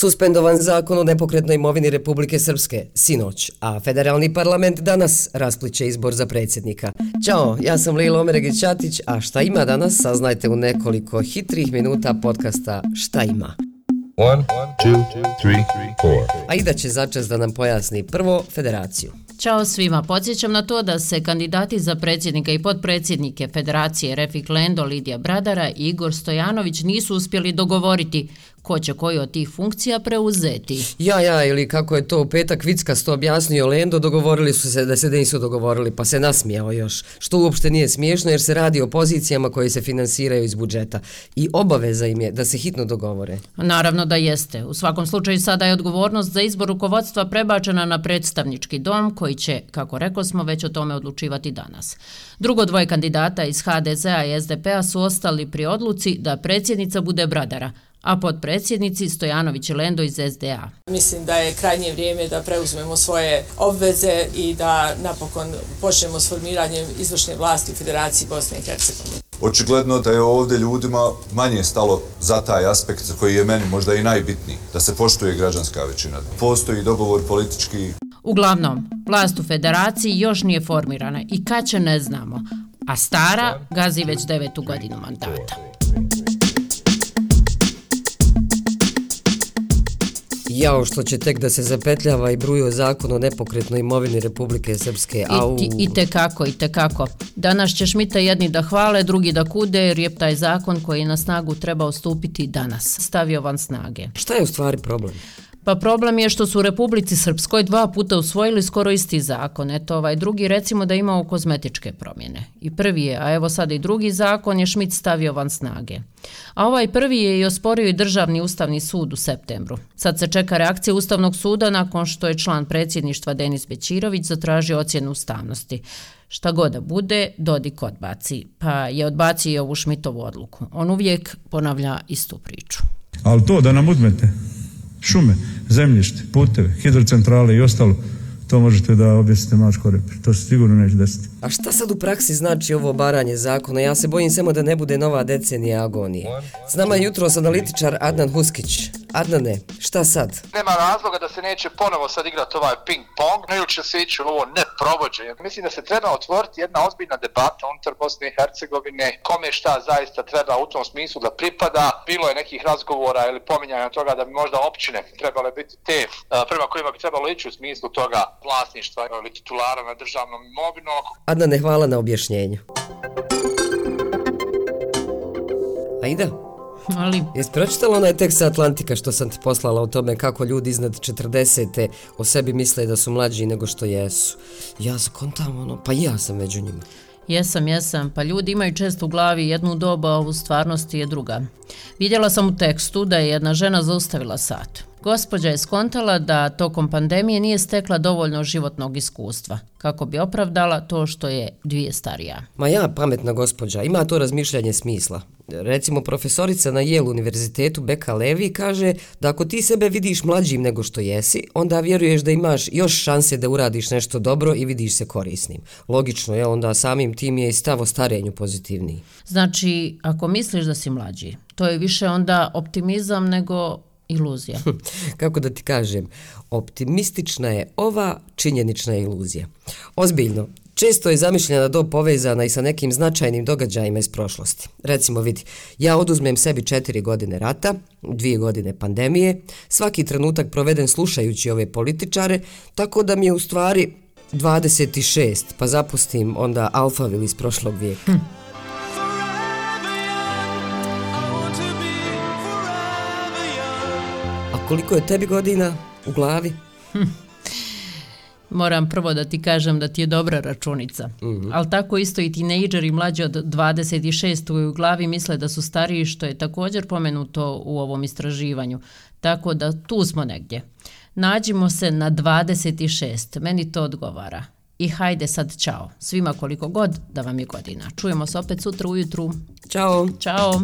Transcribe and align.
Suspendovan 0.00 0.56
zakon 0.56 0.98
o 0.98 1.04
nepokretnoj 1.04 1.54
imovini 1.54 1.90
Republike 1.90 2.38
Srpske, 2.38 2.86
sinoć, 2.94 3.50
a 3.60 3.80
federalni 3.80 4.34
parlament 4.34 4.80
danas 4.80 5.28
raspliće 5.32 5.86
izbor 5.86 6.14
za 6.14 6.26
predsjednika. 6.26 6.92
Ćao, 7.26 7.58
ja 7.60 7.78
sam 7.78 7.96
Lilo 7.96 8.20
Omeregić-Ćatić, 8.20 9.00
a 9.06 9.20
šta 9.20 9.42
ima 9.42 9.64
danas 9.64 9.96
saznajte 10.02 10.48
u 10.48 10.56
nekoliko 10.56 11.22
hitrih 11.22 11.72
minuta 11.72 12.14
podcasta 12.22 12.82
Šta 12.94 13.22
ima. 13.22 13.54
One, 14.16 14.44
two, 14.84 15.04
three, 15.42 15.64
four. 16.02 16.22
A 16.48 16.54
Ida 16.54 16.72
će 16.72 16.88
začas 16.88 17.28
da 17.28 17.36
nam 17.36 17.52
pojasni 17.52 18.02
prvo 18.02 18.44
federaciju. 18.50 19.12
Ćao 19.38 19.64
svima, 19.64 20.02
podsjećam 20.02 20.52
na 20.52 20.66
to 20.66 20.82
da 20.82 20.98
se 20.98 21.22
kandidati 21.22 21.78
za 21.78 21.94
predsjednika 21.94 22.52
i 22.52 22.58
podpredsjednike 22.58 23.48
Federacije 23.48 24.14
Refik 24.14 24.48
Lendo, 24.48 24.84
Lidija 24.84 25.18
Bradara 25.18 25.68
i 25.68 25.88
Igor 25.88 26.14
Stojanović 26.14 26.82
nisu 26.82 27.16
uspjeli 27.16 27.52
dogovoriti 27.52 28.28
ko 28.62 28.78
će 28.78 28.92
koji 28.92 29.18
od 29.18 29.30
tih 29.30 29.48
funkcija 29.48 30.00
preuzeti. 30.00 30.84
Ja, 30.98 31.20
ja, 31.20 31.44
ili 31.44 31.68
kako 31.68 31.96
je 31.96 32.08
to 32.08 32.20
u 32.20 32.26
petak 32.26 32.64
Vickasto 32.64 33.12
objasnio 33.12 33.66
Lendo, 33.66 33.98
dogovorili 33.98 34.52
su 34.52 34.72
se 34.72 34.84
da 34.84 34.96
se 34.96 35.10
nisu 35.10 35.38
dogovorili, 35.38 35.90
pa 35.90 36.04
se 36.04 36.20
nasmijao 36.20 36.72
još. 36.72 37.02
Što 37.18 37.38
uopšte 37.38 37.70
nije 37.70 37.88
smiješno 37.88 38.30
jer 38.30 38.40
se 38.40 38.54
radi 38.54 38.80
o 38.80 38.86
pozicijama 38.86 39.50
koje 39.50 39.70
se 39.70 39.80
finansiraju 39.80 40.44
iz 40.44 40.54
budžeta. 40.54 41.00
I 41.36 41.48
obaveza 41.52 42.06
im 42.06 42.20
je 42.20 42.32
da 42.32 42.44
se 42.44 42.58
hitno 42.58 42.84
dogovore. 42.84 43.38
Naravno 43.56 44.06
da 44.06 44.16
jeste. 44.16 44.64
U 44.64 44.74
svakom 44.74 45.06
slučaju 45.06 45.40
sada 45.40 45.66
je 45.66 45.72
odgovornost 45.72 46.32
za 46.32 46.42
izbor 46.42 46.68
rukovodstva 46.68 47.24
prebačena 47.24 47.84
na 47.84 48.02
predstavnički 48.02 48.78
dom 48.78 49.14
koji 49.14 49.34
će, 49.34 49.60
kako 49.70 49.98
rekao 49.98 50.24
smo, 50.24 50.42
već 50.42 50.64
o 50.64 50.68
tome 50.68 50.94
odlučivati 50.94 51.50
danas. 51.50 51.96
Drugo 52.38 52.64
dvoje 52.64 52.86
kandidata 52.86 53.44
iz 53.44 53.62
HDZ-a 53.62 54.24
i 54.24 54.40
SDP-a 54.40 54.82
su 54.82 55.00
ostali 55.00 55.50
pri 55.50 55.66
odluci 55.66 56.16
da 56.18 56.36
predsjednica 56.36 57.00
bude 57.00 57.26
Bradara, 57.26 57.72
a 58.02 58.16
podpredsjednici 58.16 59.08
Stojanović 59.08 59.70
i 59.70 59.74
Lendo 59.74 60.02
iz 60.02 60.14
SDA. 60.34 60.70
Mislim 60.90 61.24
da 61.24 61.34
je 61.34 61.54
krajnje 61.54 61.92
vrijeme 61.92 62.28
da 62.28 62.42
preuzmemo 62.42 62.96
svoje 62.96 63.44
obveze 63.58 64.26
i 64.34 64.54
da 64.54 64.94
napokon 65.02 65.52
počnemo 65.80 66.20
s 66.20 66.28
formiranjem 66.28 66.86
izvršne 66.98 67.36
vlasti 67.36 67.72
u 67.72 67.74
Federaciji 67.74 68.28
Bosne 68.28 68.58
i 68.58 68.62
Hercegovine. 68.62 69.20
Očigledno 69.40 69.98
da 69.98 70.10
je 70.10 70.20
ovdje 70.20 70.58
ljudima 70.58 71.10
manje 71.32 71.64
stalo 71.64 72.02
za 72.20 72.40
taj 72.40 72.66
aspekt 72.66 73.12
koji 73.20 73.34
je 73.34 73.44
meni 73.44 73.64
možda 73.70 73.94
i 73.94 74.02
najbitniji, 74.02 74.58
da 74.72 74.80
se 74.80 74.96
poštuje 74.96 75.34
građanska 75.34 75.84
većina. 75.84 76.16
Postoji 76.38 76.82
dogovor 76.82 77.20
politički. 77.28 77.92
Uglavnom, 78.22 78.90
vlast 79.06 79.38
u 79.38 79.42
federaciji 79.42 80.18
još 80.18 80.42
nije 80.42 80.60
formirana 80.60 81.22
i 81.28 81.44
kad 81.44 81.66
će 81.66 81.80
ne 81.80 82.00
znamo, 82.00 82.40
a 82.88 82.96
stara 82.96 83.60
gazi 83.70 84.04
već 84.04 84.26
devetu 84.26 84.62
godinu 84.62 84.96
mandata. 84.96 85.69
Jao 90.62 90.84
što 90.84 91.02
će 91.02 91.18
tek 91.18 91.38
da 91.38 91.50
se 91.50 91.62
zapetljava 91.62 92.30
i 92.30 92.36
bruju 92.36 92.70
zakon 92.70 93.12
o 93.12 93.18
nepokretnoj 93.18 93.80
imovini 93.80 94.20
Republike 94.20 94.78
Srpske. 94.78 95.26
Au. 95.28 95.56
I, 95.60 95.70
I 95.78 95.94
te 95.94 96.06
kako, 96.06 96.46
i 96.46 96.52
te 96.52 96.72
kako. 96.72 97.06
Danas 97.36 97.70
će 97.70 97.86
Šmita 97.86 98.18
jedni 98.18 98.48
da 98.48 98.62
hvale, 98.62 99.02
drugi 99.02 99.32
da 99.32 99.44
kude, 99.44 99.78
jer 99.78 99.98
je 99.98 100.14
taj 100.14 100.34
zakon 100.34 100.80
koji 100.80 101.04
na 101.04 101.16
snagu 101.16 101.54
treba 101.54 101.86
ustupiti 101.86 102.46
danas. 102.46 102.96
Stavio 103.00 103.40
van 103.40 103.58
snage. 103.58 104.08
Šta 104.14 104.34
je 104.34 104.42
u 104.42 104.46
stvari 104.46 104.78
problem? 104.78 105.14
Pa 105.64 105.74
problem 105.74 106.18
je 106.18 106.28
što 106.28 106.46
su 106.46 106.58
u 106.58 106.62
Republici 106.62 107.16
Srpskoj 107.16 107.62
dva 107.62 107.88
puta 107.88 108.16
usvojili 108.16 108.62
skoro 108.62 108.90
isti 108.90 109.20
zakon. 109.20 109.70
Eto, 109.70 109.96
ovaj 109.96 110.16
drugi 110.16 110.48
recimo 110.48 110.86
da 110.86 110.94
imao 110.94 111.24
kozmetičke 111.24 111.92
promjene. 111.92 112.44
I 112.60 112.76
prvi 112.76 113.02
je, 113.02 113.18
a 113.20 113.34
evo 113.34 113.48
sada 113.48 113.74
i 113.74 113.78
drugi 113.78 114.10
zakon 114.10 114.60
je 114.60 114.66
Šmit 114.66 114.92
stavio 114.92 115.32
van 115.32 115.50
snage. 115.50 115.98
A 116.54 116.66
ovaj 116.66 116.88
prvi 116.92 117.18
je 117.18 117.40
i 117.40 117.44
osporio 117.44 117.88
i 117.88 117.92
državni 117.92 118.40
ustavni 118.40 118.80
sud 118.80 119.12
u 119.12 119.16
septembru. 119.16 119.78
Sad 119.96 120.18
se 120.18 120.26
čeka 120.26 120.56
reakcija 120.56 120.94
Ustavnog 120.94 121.36
suda 121.36 121.70
nakon 121.70 122.06
što 122.06 122.28
je 122.28 122.38
član 122.38 122.64
predsjedništva 122.64 123.34
Denis 123.34 123.68
Bećirović 123.68 124.26
zatražio 124.26 124.78
ocjenu 124.78 125.10
ustavnosti. 125.10 125.82
Šta 126.28 126.52
god 126.52 126.72
da 126.72 126.80
bude, 126.80 127.32
Dodik 127.38 127.82
odbaci. 127.82 128.46
Pa 128.58 128.88
je 128.88 129.06
odbacio 129.06 129.62
ovu 129.62 129.74
Šmitovu 129.74 130.20
odluku. 130.20 130.66
On 130.72 130.90
uvijek 130.90 131.36
ponavlja 131.50 132.00
istu 132.08 132.38
priču. 132.38 132.82
Ali 133.24 133.46
to 133.46 133.60
da 133.60 133.72
nam 133.72 133.88
uzmete, 133.88 134.28
šume, 135.00 135.36
zemljište, 135.68 136.22
puteve, 136.32 136.74
hidrocentrale 136.82 137.56
i 137.56 137.60
ostalo, 137.60 137.96
to 138.50 138.60
možete 138.60 138.94
da 138.94 139.14
objasnite 139.14 139.56
Mačko 139.56 139.90
Repir. 139.90 140.14
To 140.22 140.34
se 140.34 140.44
sigurno 140.44 140.74
neće 140.74 140.94
desiti. 140.96 141.28
A 141.40 141.48
šta 141.48 141.72
sad 141.72 141.90
u 141.90 141.96
praksi 141.96 142.34
znači 142.34 142.74
ovo 142.74 142.92
baranje 142.92 143.36
zakona? 143.36 143.80
Ja 143.80 143.94
se 143.94 144.08
bojim 144.08 144.30
samo 144.30 144.52
da 144.52 144.62
ne 144.62 144.76
bude 144.76 144.98
nova 144.98 145.24
decenija 145.24 145.84
agonije. 145.84 146.26
S 146.70 146.74
nama 146.74 146.96
je 146.96 147.04
jutro 147.04 147.28
analitičar 147.36 147.96
Adnan 148.00 148.32
Huskić. 148.32 148.90
Adnane, 149.14 149.58
šta 149.80 150.04
sad? 150.04 150.30
Nema 150.54 150.74
razloga 150.74 151.18
da 151.18 151.28
se 151.28 151.42
neće 151.42 151.70
ponovo 151.70 152.08
sad 152.08 152.26
igrati 152.26 152.56
ovaj 152.56 152.74
ping-pong, 152.86 153.40
ne 153.48 153.66
će 153.68 153.82
se 153.82 154.02
ići 154.02 154.22
ovo 154.22 154.46
neprovođenje. 154.58 155.34
Mislim 155.40 155.64
da 155.64 155.70
se 155.70 155.84
treba 155.84 156.08
otvoriti 156.12 156.60
jedna 156.60 156.86
ozbiljna 156.86 157.16
debata 157.16 157.66
unutar 157.72 157.94
Bosne 157.98 158.28
i 158.28 158.34
Hercegovine, 158.38 159.20
kome 159.22 159.52
šta 159.52 159.72
zaista 159.88 160.22
treba 160.22 160.56
u 160.58 160.66
tom 160.66 160.84
smislu 160.84 161.22
da 161.22 161.30
pripada. 161.30 162.02
Bilo 162.06 162.28
je 162.28 162.34
nekih 162.34 162.62
razgovora 162.66 163.26
ili 163.28 163.40
pominjanja 163.40 163.88
toga 163.88 164.14
da 164.14 164.24
bi 164.24 164.32
možda 164.32 164.58
općine 164.68 165.02
trebale 165.18 165.50
biti 165.52 165.76
te 165.86 166.06
prema 166.48 166.66
kojima 166.70 166.90
bi 166.90 166.98
trebalo 166.98 167.28
ići 167.28 167.48
u 167.48 167.52
smislu 167.52 167.88
toga 167.88 168.38
vlasništva 168.44 169.08
ili 169.22 169.32
titulara 169.32 169.82
na 169.82 169.94
državnom 169.94 170.40
imovinu. 170.44 170.90
Adnane, 171.26 171.58
hvala 171.58 171.86
na 171.86 171.98
objašnjenju. 171.98 172.58
Aida? 176.02 176.49
Ali... 176.96 177.22
Jesi 177.36 177.50
pročitala 177.52 177.96
onaj 177.96 178.16
tekst 178.16 178.38
sa 178.38 178.46
Atlantika 178.46 178.96
što 178.96 179.12
sam 179.12 179.30
ti 179.30 179.38
poslala 179.44 179.82
o 179.82 179.86
tome 179.86 180.16
kako 180.16 180.44
ljudi 180.44 180.70
iznad 180.70 180.92
40. 180.92 181.88
o 182.18 182.24
sebi 182.24 182.52
misle 182.52 182.86
da 182.86 182.96
su 182.96 183.10
mlađi 183.10 183.46
nego 183.46 183.66
što 183.66 183.84
jesu? 183.84 184.38
Ja 184.78 184.98
se 184.98 185.10
kontam 185.12 185.58
ono, 185.58 185.82
pa 185.84 185.92
ja 185.92 186.18
sam 186.18 186.36
među 186.36 186.60
njima. 186.60 186.80
Jesam, 187.28 187.68
jesam. 187.68 188.10
Pa 188.14 188.22
ljudi 188.22 188.52
imaju 188.52 188.74
često 188.74 189.06
u 189.06 189.08
glavi 189.08 189.48
jednu 189.48 189.74
dobu, 189.74 190.08
a 190.08 190.18
u 190.18 190.32
stvarnosti 190.32 190.98
je 190.98 191.06
druga. 191.06 191.42
Vidjela 191.98 192.30
sam 192.30 192.48
u 192.48 192.56
tekstu 192.56 193.04
da 193.04 193.18
je 193.18 193.28
jedna 193.28 193.54
žena 193.54 193.82
zaustavila 193.82 194.38
sat. 194.38 194.82
Gospođa 195.02 195.48
je 195.48 195.58
skontala 195.58 196.18
da 196.18 196.48
tokom 196.48 196.90
pandemije 196.90 197.40
nije 197.40 197.58
stekla 197.58 197.98
dovoljno 197.98 198.44
životnog 198.44 198.96
iskustva, 198.96 199.58
kako 199.78 200.04
bi 200.04 200.18
opravdala 200.18 200.80
to 200.80 201.06
što 201.06 201.28
je 201.28 201.48
dvije 201.64 201.92
starija. 201.92 202.42
Ma 202.56 202.68
ja, 202.68 202.88
pametna 202.96 203.32
gospođa, 203.32 203.82
ima 203.82 204.04
to 204.04 204.18
razmišljanje 204.18 204.72
smisla. 204.72 205.20
Recimo, 205.52 206.00
profesorica 206.00 206.70
na 206.70 206.80
Yale 206.80 207.10
univerzitetu 207.10 207.80
Beka 207.80 208.14
Levi 208.14 208.52
kaže 208.52 208.94
da 209.20 209.28
ako 209.28 209.44
ti 209.44 209.62
sebe 209.62 209.88
vidiš 209.88 210.24
mlađim 210.24 210.62
nego 210.62 210.82
što 210.82 211.00
jesi, 211.00 211.42
onda 211.54 211.80
vjeruješ 211.80 212.22
da 212.22 212.30
imaš 212.30 212.68
još 212.72 213.02
šanse 213.02 213.36
da 213.36 213.48
uradiš 213.48 213.90
nešto 213.90 214.18
dobro 214.18 214.54
i 214.54 214.64
vidiš 214.64 214.94
se 214.94 215.06
korisnim. 215.06 215.60
Logično 215.88 216.34
je, 216.34 216.46
onda 216.46 216.74
samim 216.74 217.14
tim 217.14 217.38
je 217.38 217.48
i 217.48 217.52
stavo 217.52 217.86
starenju 217.86 218.32
pozitivniji. 218.32 219.02
Znači, 219.26 219.98
ako 220.02 220.28
misliš 220.28 220.64
da 220.64 220.74
si 220.74 220.90
mlađi, 220.90 221.36
to 221.54 221.66
je 221.66 221.78
više 221.78 222.08
onda 222.08 222.50
optimizam 222.54 223.28
nego 223.28 223.78
iluzija. 224.08 224.58
Kako 225.20 225.40
da 225.40 225.50
ti 225.50 225.62
kažem, 225.62 226.08
optimistična 226.50 227.48
je 227.48 227.68
ova 227.76 228.20
činjenična 228.36 228.96
iluzija. 228.96 229.46
Ozbiljno, 229.96 230.48
često 230.80 231.10
je 231.10 231.16
zamišljena 231.16 231.68
do 231.68 231.84
povezana 231.84 232.44
i 232.44 232.48
sa 232.48 232.62
nekim 232.62 232.92
značajnim 232.92 233.44
događajima 233.44 233.98
iz 233.98 234.08
prošlosti. 234.08 234.68
Recimo, 234.82 235.20
vidi, 235.20 235.44
ja 235.78 235.96
oduzmem 235.96 236.36
sebi 236.36 236.62
četiri 236.62 237.00
godine 237.00 237.38
rata, 237.38 237.74
dvije 238.02 238.38
godine 238.38 238.78
pandemije, 238.78 239.40
svaki 239.68 240.04
trenutak 240.04 240.50
proveden 240.50 240.88
slušajući 240.88 241.50
ove 241.50 241.72
političare, 241.72 242.40
tako 242.74 243.02
da 243.02 243.16
mi 243.16 243.26
je 243.26 243.32
u 243.32 243.38
stvari 243.38 243.92
26, 244.32 245.44
pa 245.58 245.66
zapustim 245.66 246.36
onda 246.36 246.70
Alphaville 246.72 247.24
iz 247.24 247.34
prošlog 247.34 247.74
vijeka. 247.80 248.12
Hm. 248.12 248.18
koliko 254.68 254.94
je 254.94 255.06
tebi 255.06 255.26
godina 255.26 255.76
u 256.06 256.12
glavi? 256.12 256.52
Hm. 256.92 257.29
Moram 258.50 258.88
prvo 258.88 259.14
da 259.14 259.24
ti 259.24 259.42
kažem 259.42 259.78
da 259.78 259.88
ti 259.88 260.00
je 260.00 260.06
dobra 260.06 260.40
računica. 260.40 261.06
Mm 261.06 261.26
-hmm. 261.26 261.50
Ali 261.52 261.70
tako 261.70 261.98
isto 261.98 262.20
i 262.20 262.32
tinejdžeri 262.32 262.92
mlađi 262.92 263.22
od 263.22 263.32
26 263.32 264.68
u 264.68 264.72
glavi 264.72 265.06
misle 265.06 265.36
da 265.36 265.48
su 265.48 265.62
stariji, 265.62 266.04
što 266.04 266.26
je 266.26 266.38
također 266.38 266.86
pomenuto 266.86 267.62
u 267.64 267.78
ovom 267.78 268.04
istraživanju. 268.04 268.80
Tako 269.20 269.54
da 269.54 269.72
tu 269.82 270.04
smo 270.04 270.24
negdje. 270.24 270.62
Nađimo 271.14 271.70
se 271.70 271.90
na 271.90 272.10
26. 272.10 273.40
Meni 273.40 273.72
to 273.72 273.82
odgovara. 273.82 274.44
I 274.78 274.88
hajde 274.88 275.26
sad 275.26 275.56
čao. 275.56 275.90
Svima 275.98 276.32
koliko 276.32 276.68
god 276.68 276.98
da 277.12 277.22
vam 277.22 277.38
je 277.38 277.44
godina. 277.44 277.84
Čujemo 277.96 278.26
se 278.26 278.38
opet 278.38 278.62
sutra 278.62 278.88
ujutru. 278.88 279.32
Ćao. 279.68 280.08
Ćao. 280.20 280.62